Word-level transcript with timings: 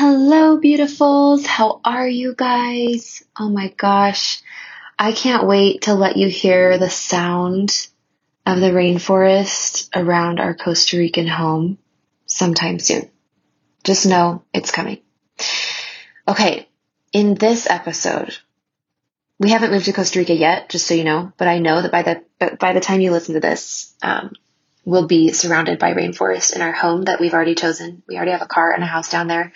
Hello, 0.00 0.60
beautifuls. 0.60 1.44
How 1.44 1.80
are 1.84 2.06
you 2.06 2.32
guys? 2.32 3.24
Oh 3.36 3.48
my 3.48 3.74
gosh. 3.76 4.40
I 4.96 5.10
can't 5.10 5.44
wait 5.44 5.82
to 5.82 5.94
let 5.94 6.16
you 6.16 6.28
hear 6.28 6.78
the 6.78 6.88
sound 6.88 7.88
of 8.46 8.60
the 8.60 8.70
rainforest 8.70 9.88
around 9.96 10.38
our 10.38 10.54
Costa 10.54 10.98
Rican 10.98 11.26
home 11.26 11.78
sometime 12.26 12.78
soon. 12.78 13.10
Just 13.82 14.06
know 14.06 14.44
it's 14.54 14.70
coming. 14.70 14.98
Okay. 16.28 16.68
In 17.12 17.34
this 17.34 17.68
episode, 17.68 18.38
we 19.40 19.50
haven't 19.50 19.72
moved 19.72 19.86
to 19.86 19.92
Costa 19.92 20.20
Rica 20.20 20.34
yet, 20.34 20.68
just 20.68 20.86
so 20.86 20.94
you 20.94 21.02
know, 21.02 21.32
but 21.36 21.48
I 21.48 21.58
know 21.58 21.82
that 21.82 21.90
by 21.90 22.02
the, 22.02 22.56
by 22.60 22.72
the 22.72 22.78
time 22.78 23.00
you 23.00 23.10
listen 23.10 23.34
to 23.34 23.40
this, 23.40 23.96
um, 24.00 24.30
we'll 24.88 25.06
be 25.06 25.32
surrounded 25.32 25.78
by 25.78 25.92
rainforest 25.92 26.56
in 26.56 26.62
our 26.62 26.72
home 26.72 27.02
that 27.02 27.20
we've 27.20 27.34
already 27.34 27.54
chosen. 27.54 28.02
We 28.08 28.16
already 28.16 28.30
have 28.30 28.40
a 28.40 28.46
car 28.46 28.72
and 28.72 28.82
a 28.82 28.86
house 28.86 29.10
down 29.10 29.28
there. 29.28 29.52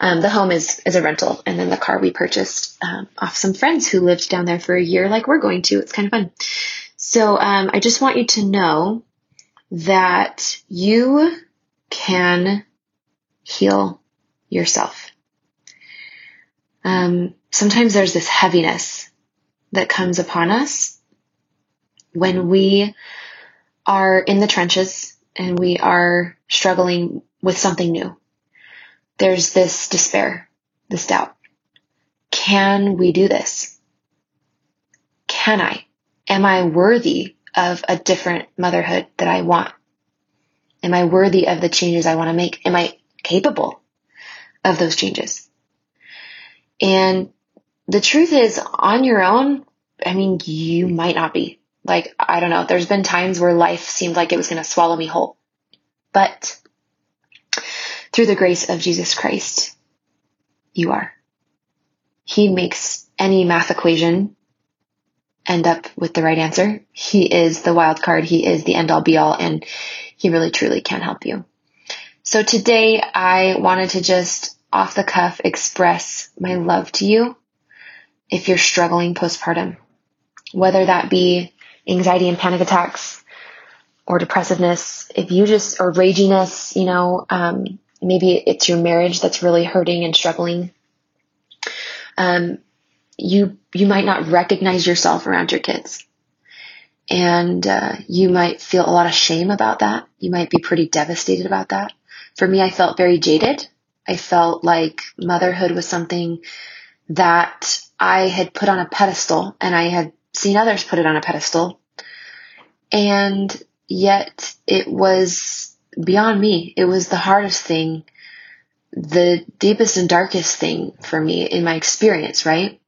Um, 0.00 0.22
the 0.22 0.30
home 0.30 0.50
is, 0.50 0.80
is 0.86 0.96
a 0.96 1.02
rental 1.02 1.42
and 1.44 1.58
then 1.58 1.68
the 1.68 1.76
car 1.76 1.98
we 1.98 2.10
purchased, 2.10 2.82
um, 2.82 3.06
off 3.18 3.36
some 3.36 3.52
friends 3.52 3.86
who 3.86 4.00
lived 4.00 4.30
down 4.30 4.46
there 4.46 4.58
for 4.58 4.74
a 4.74 4.82
year 4.82 5.10
like 5.10 5.26
we're 5.26 5.40
going 5.40 5.60
to. 5.62 5.78
It's 5.78 5.92
kind 5.92 6.06
of 6.06 6.10
fun. 6.10 6.30
So, 6.96 7.38
um, 7.38 7.68
I 7.74 7.80
just 7.80 8.00
want 8.00 8.16
you 8.16 8.24
to 8.28 8.46
know 8.46 9.04
that 9.72 10.58
you 10.68 11.36
can 11.90 12.64
heal 13.42 14.00
yourself. 14.48 15.10
Um, 16.82 17.34
sometimes 17.50 17.92
there's 17.92 18.14
this 18.14 18.28
heaviness 18.28 19.10
that 19.72 19.90
comes 19.90 20.18
upon 20.18 20.50
us 20.50 20.98
when 22.14 22.48
we 22.48 22.94
are 23.86 24.18
in 24.18 24.38
the 24.38 24.46
trenches 24.46 25.16
and 25.36 25.58
we 25.58 25.78
are 25.78 26.36
struggling 26.48 27.22
with 27.40 27.58
something 27.58 27.90
new. 27.90 28.16
There's 29.18 29.52
this 29.52 29.88
despair, 29.88 30.48
this 30.88 31.06
doubt. 31.06 31.36
Can 32.30 32.96
we 32.96 33.12
do 33.12 33.28
this? 33.28 33.78
Can 35.26 35.60
I? 35.60 35.86
Am 36.28 36.44
I 36.44 36.64
worthy 36.64 37.36
of 37.54 37.84
a 37.88 37.96
different 37.96 38.48
motherhood 38.56 39.06
that 39.16 39.28
I 39.28 39.42
want? 39.42 39.72
Am 40.82 40.94
I 40.94 41.04
worthy 41.04 41.46
of 41.46 41.60
the 41.60 41.68
changes 41.68 42.06
I 42.06 42.16
want 42.16 42.28
to 42.28 42.34
make? 42.34 42.66
Am 42.66 42.74
I 42.74 42.96
capable 43.22 43.80
of 44.64 44.78
those 44.78 44.96
changes? 44.96 45.48
And 46.80 47.32
the 47.86 48.00
truth 48.00 48.32
is, 48.32 48.58
on 48.58 49.04
your 49.04 49.22
own, 49.22 49.64
I 50.04 50.14
mean, 50.14 50.40
you 50.44 50.88
might 50.88 51.14
not 51.14 51.32
be. 51.32 51.60
Like, 51.84 52.14
I 52.18 52.40
don't 52.40 52.50
know. 52.50 52.64
There's 52.64 52.86
been 52.86 53.02
times 53.02 53.40
where 53.40 53.54
life 53.54 53.88
seemed 53.88 54.16
like 54.16 54.32
it 54.32 54.36
was 54.36 54.48
going 54.48 54.62
to 54.62 54.68
swallow 54.68 54.96
me 54.96 55.06
whole. 55.06 55.36
But 56.12 56.60
through 58.12 58.26
the 58.26 58.36
grace 58.36 58.68
of 58.68 58.80
Jesus 58.80 59.14
Christ, 59.14 59.76
you 60.72 60.92
are. 60.92 61.12
He 62.24 62.48
makes 62.48 63.06
any 63.18 63.44
math 63.44 63.70
equation 63.70 64.36
end 65.46 65.66
up 65.66 65.86
with 65.96 66.14
the 66.14 66.22
right 66.22 66.38
answer. 66.38 66.84
He 66.92 67.24
is 67.24 67.62
the 67.62 67.74
wild 67.74 68.00
card. 68.00 68.24
He 68.24 68.46
is 68.46 68.64
the 68.64 68.74
end 68.74 68.90
all 68.90 69.02
be 69.02 69.16
all 69.16 69.34
and 69.34 69.64
he 70.16 70.30
really 70.30 70.50
truly 70.50 70.80
can 70.80 71.00
help 71.00 71.26
you. 71.26 71.44
So 72.22 72.42
today 72.42 73.00
I 73.00 73.56
wanted 73.58 73.90
to 73.90 74.02
just 74.02 74.56
off 74.72 74.94
the 74.94 75.04
cuff 75.04 75.40
express 75.44 76.30
my 76.38 76.54
love 76.54 76.92
to 76.92 77.04
you 77.04 77.36
if 78.30 78.48
you're 78.48 78.58
struggling 78.58 79.14
postpartum, 79.14 79.76
whether 80.52 80.86
that 80.86 81.10
be 81.10 81.52
anxiety 81.86 82.28
and 82.28 82.38
panic 82.38 82.60
attacks 82.60 83.22
or 84.06 84.18
depressiveness, 84.18 85.10
if 85.14 85.30
you 85.30 85.46
just, 85.46 85.80
or 85.80 85.92
raginess, 85.92 86.74
you 86.76 86.84
know, 86.84 87.24
um, 87.30 87.78
maybe 88.00 88.34
it's 88.34 88.68
your 88.68 88.78
marriage 88.78 89.20
that's 89.20 89.42
really 89.42 89.64
hurting 89.64 90.04
and 90.04 90.14
struggling. 90.14 90.72
Um, 92.18 92.58
you, 93.16 93.58
you 93.72 93.86
might 93.86 94.04
not 94.04 94.26
recognize 94.26 94.86
yourself 94.86 95.26
around 95.26 95.52
your 95.52 95.60
kids. 95.60 96.04
And, 97.10 97.66
uh, 97.66 97.96
you 98.08 98.30
might 98.30 98.60
feel 98.60 98.88
a 98.88 98.90
lot 98.90 99.06
of 99.06 99.12
shame 99.12 99.50
about 99.50 99.80
that. 99.80 100.08
You 100.18 100.30
might 100.30 100.50
be 100.50 100.58
pretty 100.58 100.88
devastated 100.88 101.46
about 101.46 101.70
that. 101.70 101.92
For 102.36 102.48
me, 102.48 102.60
I 102.60 102.70
felt 102.70 102.96
very 102.96 103.18
jaded. 103.18 103.66
I 104.06 104.16
felt 104.16 104.64
like 104.64 105.00
motherhood 105.16 105.72
was 105.72 105.86
something 105.86 106.42
that 107.10 107.80
I 108.00 108.28
had 108.28 108.54
put 108.54 108.68
on 108.68 108.78
a 108.78 108.88
pedestal 108.88 109.56
and 109.60 109.74
I 109.74 109.84
had 109.84 110.12
seen 110.32 110.56
others 110.56 110.84
put 110.84 110.98
it 110.98 111.06
on 111.06 111.16
a 111.16 111.20
pedestal. 111.20 111.80
And 112.90 113.62
yet 113.88 114.54
it 114.66 114.88
was 114.88 115.76
beyond 116.02 116.40
me. 116.40 116.72
It 116.76 116.84
was 116.84 117.08
the 117.08 117.16
hardest 117.16 117.62
thing, 117.62 118.04
the 118.92 119.44
deepest 119.58 119.96
and 119.96 120.08
darkest 120.08 120.56
thing 120.56 120.92
for 121.02 121.20
me 121.20 121.44
in 121.44 121.64
my 121.64 121.74
experience, 121.74 122.46
right? 122.46 122.80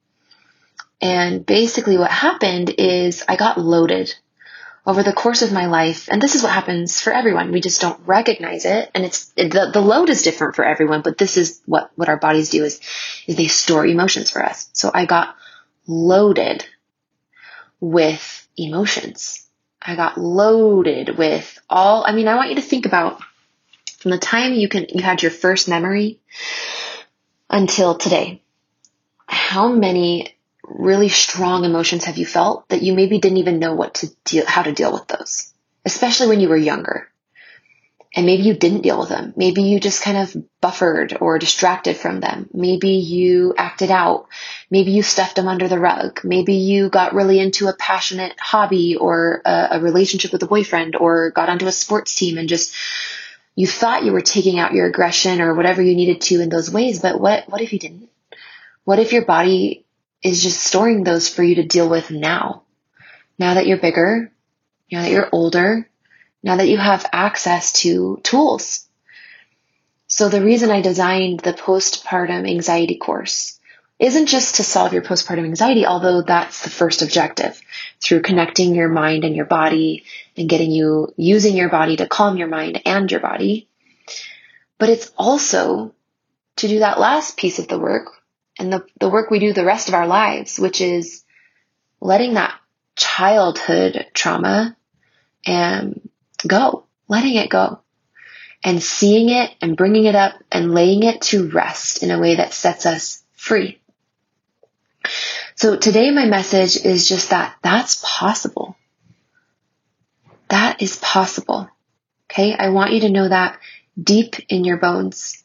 And 1.01 1.45
basically 1.45 1.99
what 1.99 2.11
happened 2.11 2.75
is 2.79 3.25
I 3.29 3.37
got 3.37 3.59
loaded 3.59 4.15
over 4.87 5.03
the 5.03 5.13
course 5.13 5.43
of 5.43 5.53
my 5.53 5.67
life. 5.67 6.09
And 6.11 6.21
this 6.21 6.35
is 6.35 6.43
what 6.43 6.53
happens 6.53 7.01
for 7.01 7.13
everyone. 7.13 7.53
We 7.53 7.61
just 7.61 7.81
don't 7.81 8.01
recognize 8.07 8.67
it. 8.67 8.91
And 8.95 9.05
it's, 9.05 9.27
the, 9.31 9.71
the 9.73 9.81
load 9.81 10.11
is 10.11 10.23
different 10.23 10.57
for 10.57 10.65
everyone, 10.65 11.01
but 11.03 11.17
this 11.17 11.37
is 11.37 11.61
what, 11.65 11.91
what 11.95 12.09
our 12.09 12.19
bodies 12.19 12.51
do 12.51 12.65
is, 12.65 12.81
is 13.27 13.37
they 13.37 13.47
store 13.49 13.87
emotions 13.87 14.31
for 14.31 14.45
us. 14.45 14.69
So 14.73 14.91
I 14.93 15.07
got 15.07 15.37
loaded 15.87 16.67
with 17.81 18.49
emotions. 18.57 19.47
I 19.81 19.97
got 19.97 20.19
loaded 20.19 21.19
with 21.19 21.59
all, 21.69 22.05
I 22.07 22.13
mean, 22.13 22.29
I 22.29 22.37
want 22.37 22.51
you 22.51 22.57
to 22.57 22.63
think 22.63 22.87
about 22.87 23.21
from 23.99 24.11
the 24.11 24.19
time 24.19 24.55
you 24.55 24.69
can, 24.69 24.87
you 24.89 25.03
had 25.03 25.23
your 25.23 25.31
first 25.31 25.69
memory 25.69 26.21
until 27.51 27.95
today, 27.97 28.43
how 29.27 29.69
many 29.69 30.35
really 30.63 31.09
strong 31.09 31.65
emotions 31.65 32.05
have 32.05 32.17
you 32.17 32.27
felt 32.27 32.69
that 32.69 32.83
you 32.83 32.95
maybe 32.95 33.19
didn't 33.19 33.39
even 33.39 33.59
know 33.59 33.75
what 33.75 33.95
to 33.95 34.09
deal, 34.25 34.47
how 34.47 34.63
to 34.63 34.73
deal 34.73 34.93
with 34.93 35.07
those, 35.07 35.53
especially 35.85 36.29
when 36.29 36.41
you 36.41 36.49
were 36.49 36.57
younger? 36.57 37.09
And 38.15 38.27
maybe 38.27 38.45
you 38.45 38.55
didn't 38.55 38.83
deal 38.83 39.01
with 39.01 39.09
them. 39.09 39.35
Maybe 39.37 39.63
you 39.63 39.81
just 39.81 40.03
kind 40.03 40.17
of 40.17 40.37
buffered 40.61 41.17
or 41.21 41.39
distracted 41.39 41.97
from 41.97 42.21
them. 42.21 42.49
Maybe 42.53 42.91
you 42.91 43.55
acted 43.59 43.91
out. 43.91 44.29
Maybe 44.71 44.93
you 44.93 45.03
stuffed 45.03 45.37
them 45.37 45.49
under 45.49 45.67
the 45.67 45.81
rug. 45.81 46.21
Maybe 46.23 46.55
you 46.55 46.89
got 46.89 47.15
really 47.15 47.41
into 47.41 47.67
a 47.67 47.77
passionate 47.77 48.35
hobby 48.39 48.97
or 48.97 49.43
a, 49.45 49.69
a 49.73 49.81
relationship 49.81 50.33
with 50.33 50.43
a 50.45 50.47
boyfriend 50.47 50.95
or 50.95 51.33
got 51.33 51.49
onto 51.49 51.67
a 51.67 51.73
sports 51.73 52.15
team 52.15 52.39
and 52.39 52.49
just 52.49 52.75
you 53.57 53.67
thought 53.67 54.05
you 54.05 54.13
were 54.13 54.21
taking 54.21 54.59
out 54.59 54.73
your 54.73 54.87
aggression 54.87 55.41
or 55.41 55.55
whatever 55.55 55.83
you 55.83 55.95
needed 55.95 56.21
to 56.23 56.41
in 56.41 56.49
those 56.49 56.71
ways, 56.71 57.01
but 57.01 57.21
what 57.21 57.49
what 57.49 57.61
if 57.61 57.73
you 57.73 57.79
didn't? 57.79 58.09
What 58.85 58.99
if 58.99 59.13
your 59.13 59.25
body 59.25 59.85
is 60.23 60.43
just 60.43 60.61
storing 60.61 61.05
those 61.05 61.29
for 61.29 61.43
you 61.43 61.57
to 61.57 61.65
deal 61.65 61.89
with 61.89 62.11
now? 62.11 62.63
Now 63.39 63.55
that 63.55 63.67
you're 63.67 63.79
bigger, 63.79 64.33
now 64.91 65.03
that 65.03 65.11
you're 65.11 65.29
older, 65.33 65.89
now 66.45 66.57
that 66.57 66.69
you 66.69 66.77
have 66.77 67.07
access 67.11 67.73
to 67.73 68.21
tools. 68.23 68.87
So 70.07 70.29
the 70.29 70.45
reason 70.45 70.71
I 70.71 70.83
designed 70.83 71.41
the 71.41 71.55
postpartum 71.55 72.49
anxiety 72.49 72.97
course 72.97 73.59
isn't 73.99 74.27
just 74.27 74.57
to 74.57 74.63
solve 74.63 74.93
your 74.93 75.03
postpartum 75.03 75.45
anxiety, 75.45 75.87
although 75.87 76.21
that's 76.21 76.63
the 76.63 76.71
first 76.71 77.01
objective 77.01 77.61
through 78.01 78.21
connecting 78.21 78.75
your 78.75 78.91
mind 78.91 79.25
and 79.25 79.35
your 79.35 79.47
body 79.47 80.05
and 80.37 80.49
getting 80.49 80.71
you 80.71 81.15
using 81.17 81.57
your 81.57 81.71
body 81.71 81.97
to 81.97 82.07
calm 82.07 82.37
your 82.37 82.49
mind 82.49 82.83
and 82.85 83.11
your 83.11 83.21
body. 83.21 83.67
But 84.79 84.91
it's 84.91 85.11
also 85.17 85.95
to 86.57 86.69
do 86.69 86.81
that 86.81 87.01
last 87.01 87.39
piece 87.39 87.59
of 87.59 87.69
the 87.69 87.79
work 87.79 88.09
and 88.59 88.71
the, 88.71 88.85
the 89.01 89.09
work 89.09 89.31
we 89.31 89.39
do 89.39 89.55
the 89.55 89.65
rest 89.65 89.89
of 89.89 89.95
our 89.95 90.07
lives, 90.07 90.59
which 90.59 90.83
is 90.83 91.25
letting 92.01 92.35
that 92.35 92.55
childhood 92.97 94.07
trauma 94.13 94.77
and 95.47 96.09
go, 96.47 96.85
letting 97.09 97.35
it 97.35 97.51
go 97.51 97.81
and 98.65 98.83
seeing 98.83 99.29
it 99.29 99.55
and 99.61 99.77
bringing 99.77 100.07
it 100.07 100.17
up 100.17 100.35
and 100.51 100.75
laying 100.75 101.03
it 101.03 101.21
to 101.21 101.51
rest 101.51 102.03
in 102.03 102.11
a 102.11 102.19
way 102.19 102.37
that 102.37 102.55
sets 102.55 102.87
us 102.87 103.23
free. 103.35 103.79
So 105.55 105.77
today 105.77 106.11
my 106.11 106.25
message 106.25 106.85
is 106.85 107.09
just 107.09 107.31
that 107.31 107.57
that's 107.63 108.03
possible. 108.03 108.77
That 110.49 110.81
is 110.81 110.97
possible. 110.97 111.69
Okay. 112.31 112.55
I 112.55 112.71
want 112.71 112.93
you 112.93 113.01
to 113.01 113.11
know 113.11 113.29
that 113.29 113.59
deep 114.03 114.37
in 114.49 114.65
your 114.65 114.79
bones. 114.79 115.45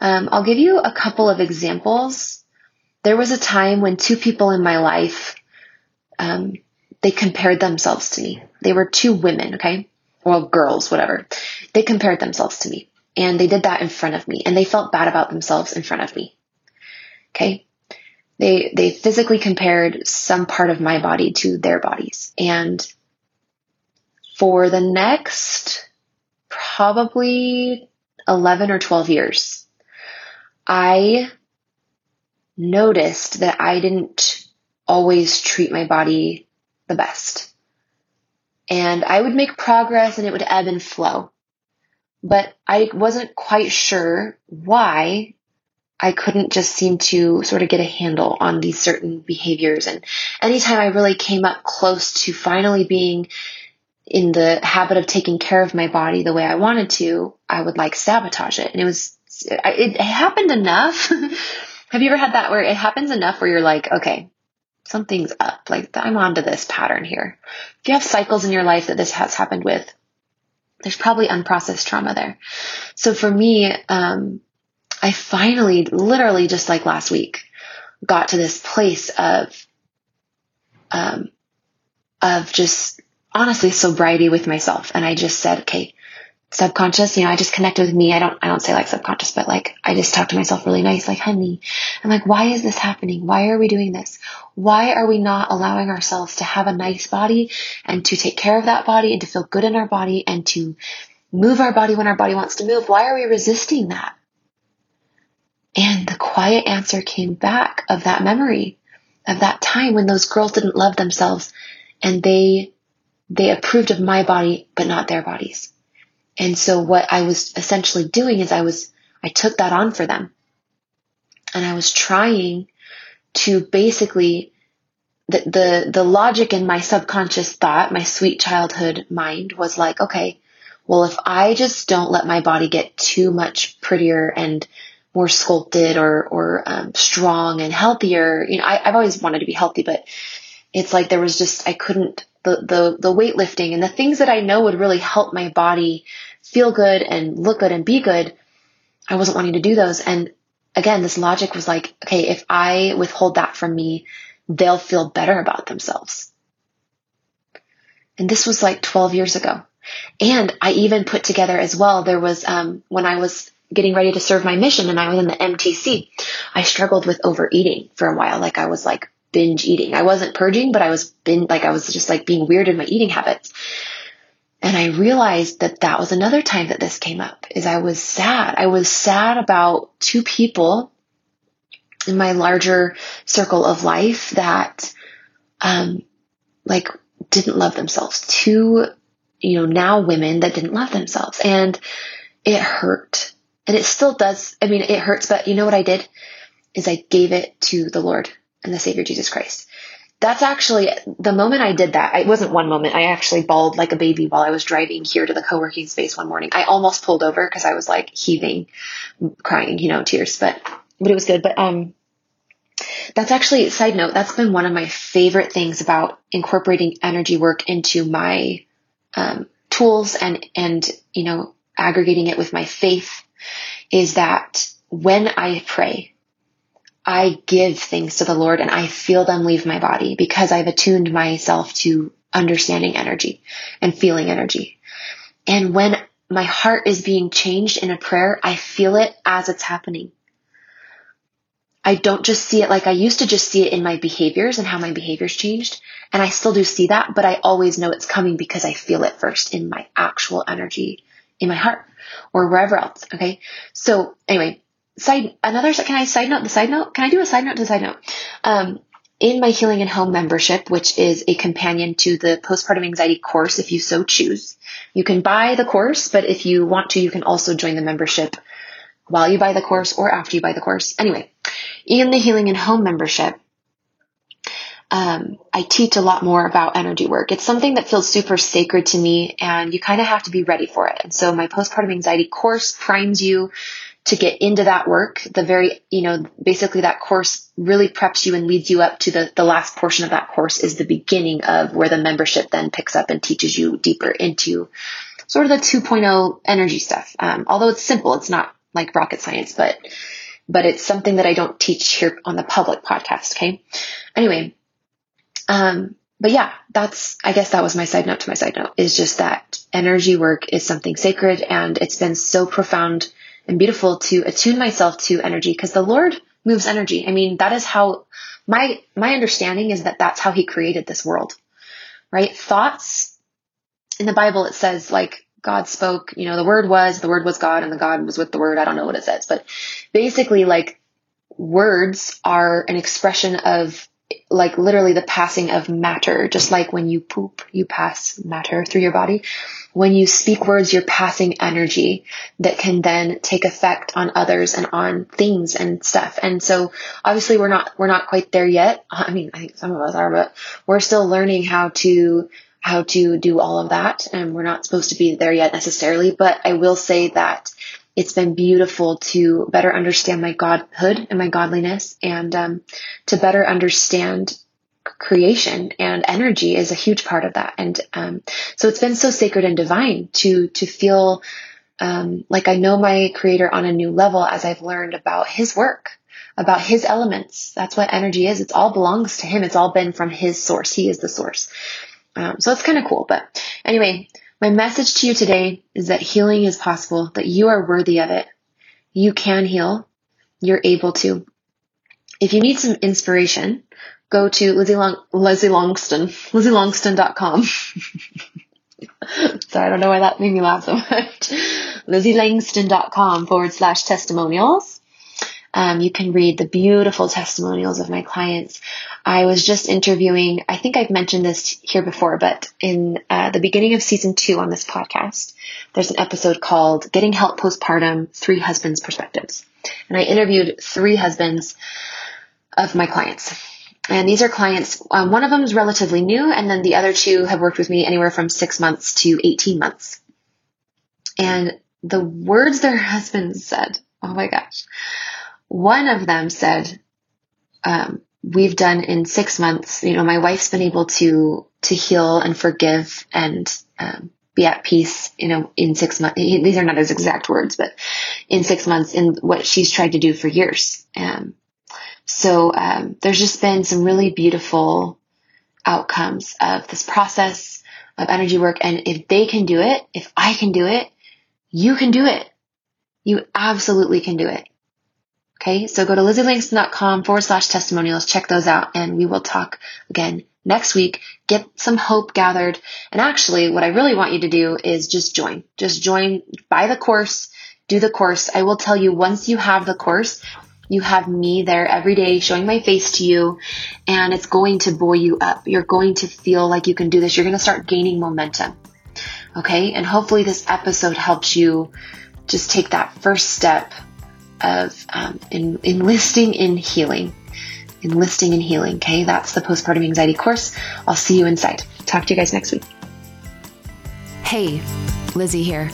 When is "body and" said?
97.06-98.04, 98.86-99.20, 99.88-100.46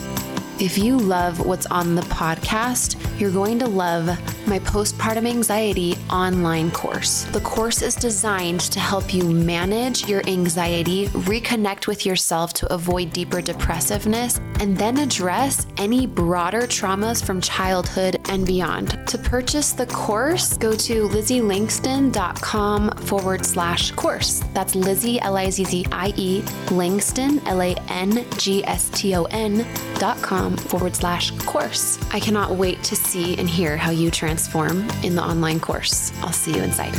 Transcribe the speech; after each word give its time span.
If 0.60 0.78
you 0.78 0.96
love 0.96 1.44
what's 1.44 1.66
on 1.66 1.96
the 1.96 2.02
podcast, 2.02 2.96
you're 3.18 3.30
going 3.30 3.58
to 3.60 3.66
love 3.66 4.06
my 4.46 4.58
postpartum 4.58 5.26
anxiety 5.28 5.96
online 6.10 6.70
course. 6.70 7.24
The 7.24 7.40
course 7.40 7.82
is 7.82 7.94
designed 7.94 8.60
to 8.60 8.80
help 8.80 9.14
you 9.14 9.24
manage 9.24 10.08
your 10.08 10.26
anxiety, 10.28 11.06
reconnect 11.08 11.86
with 11.86 12.04
yourself 12.04 12.52
to 12.54 12.72
avoid 12.72 13.12
deeper 13.12 13.40
depressiveness, 13.40 14.38
and 14.60 14.76
then 14.76 14.98
address 14.98 15.66
any 15.76 16.06
broader 16.06 16.62
traumas 16.62 17.24
from 17.24 17.40
childhood 17.40 18.20
and 18.28 18.46
beyond. 18.46 18.98
To 19.08 19.18
purchase 19.18 19.72
the 19.72 19.86
course, 19.86 20.56
go 20.56 20.74
to 20.74 21.08
lizzielangston.com 21.08 22.90
forward 22.98 23.46
slash 23.46 23.90
course. 23.92 24.42
That's 24.52 24.74
Lizzie, 24.74 25.20
L 25.20 25.36
I 25.36 25.50
Z 25.50 25.64
Z 25.64 25.86
I 25.92 26.12
E, 26.16 26.42
Langston, 26.70 27.40
L 27.46 27.62
A 27.62 27.74
N 27.88 28.24
G 28.36 28.64
S 28.64 28.90
T 28.90 29.14
O 29.14 29.24
N 29.24 29.66
dot 29.98 30.20
com 30.22 30.56
forward 30.56 30.94
slash 30.94 31.30
course. 31.40 31.98
I 32.12 32.20
cannot 32.20 32.52
wait 32.52 32.82
to 32.84 32.96
see 33.04 33.36
and 33.36 33.48
hear 33.48 33.76
how 33.76 33.90
you 33.90 34.10
transform 34.10 34.88
in 35.02 35.14
the 35.14 35.22
online 35.22 35.60
course. 35.60 36.12
I'll 36.22 36.32
see 36.32 36.56
you 36.56 36.62
inside. 36.62 36.94